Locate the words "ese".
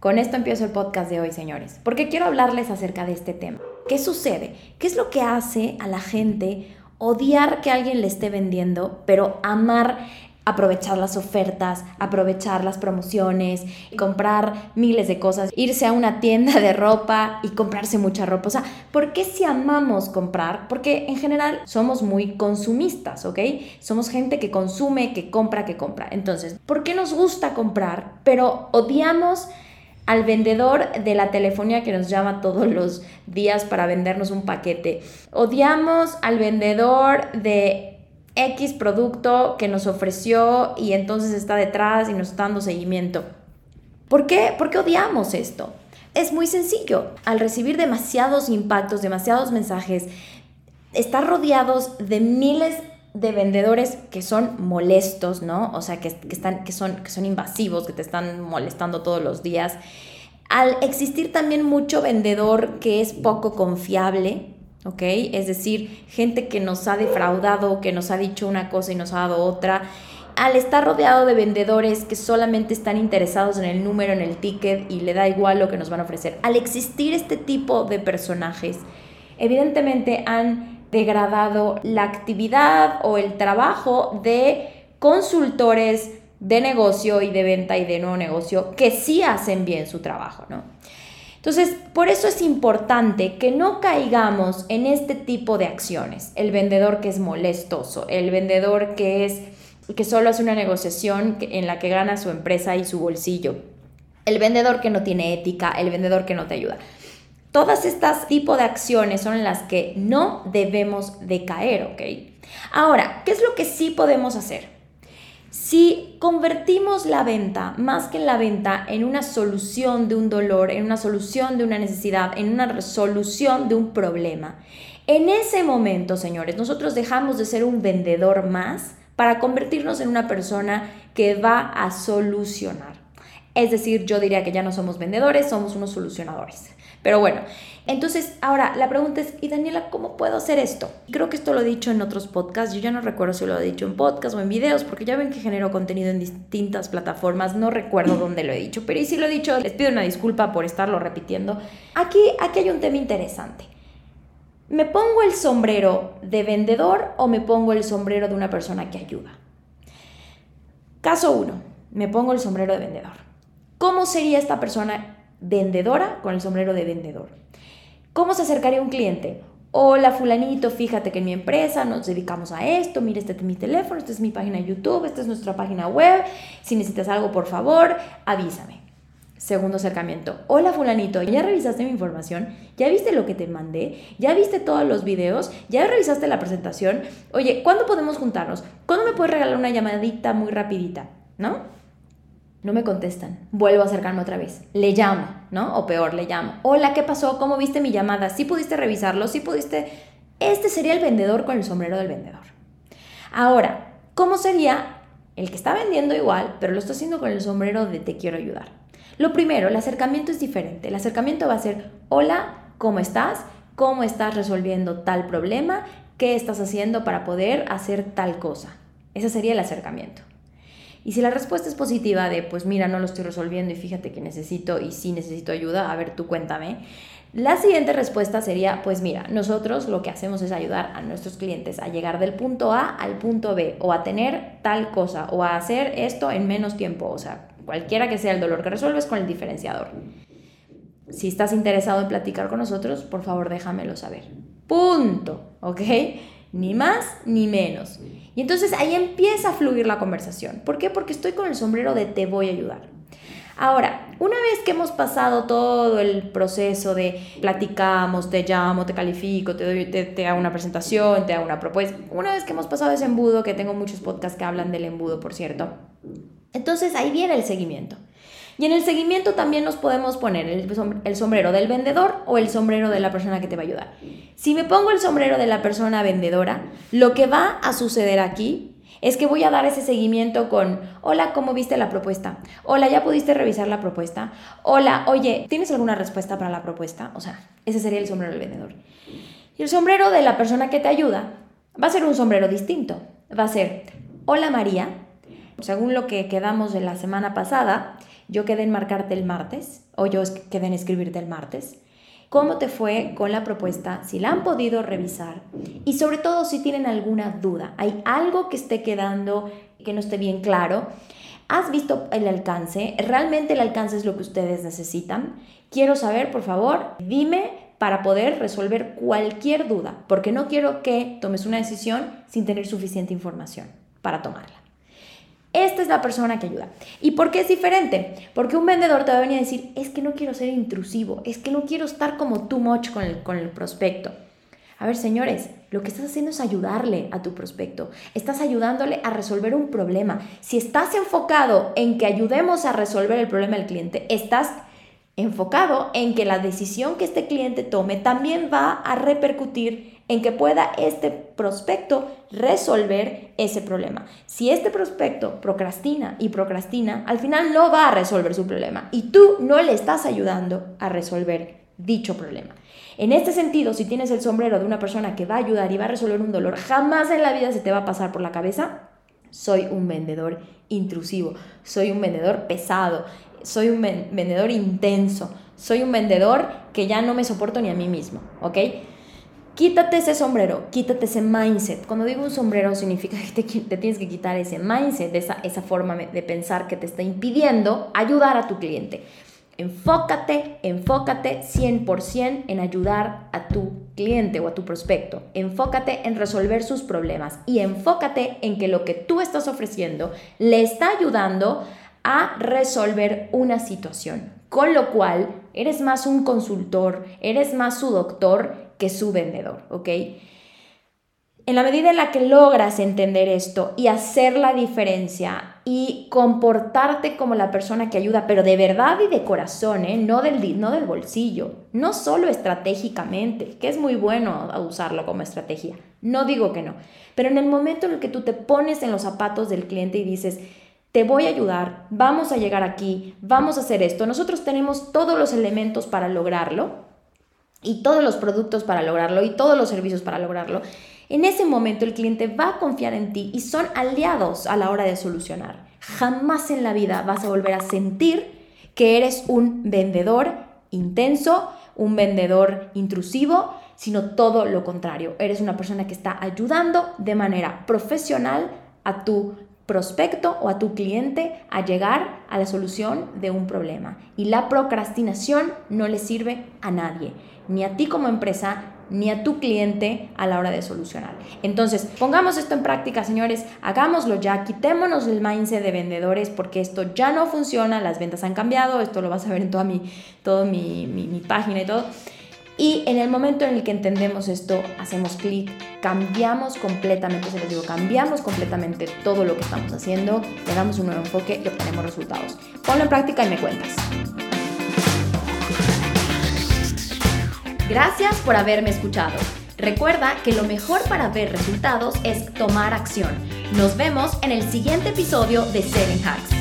125.28-125.64, 219.14-219.30, 262.92-263.04, 279.64-279.80, 287.64-287.80, 353.36-353.62, 379.98-380.14, 381.04-381.20, 384.38-384.58, 441.24-441.44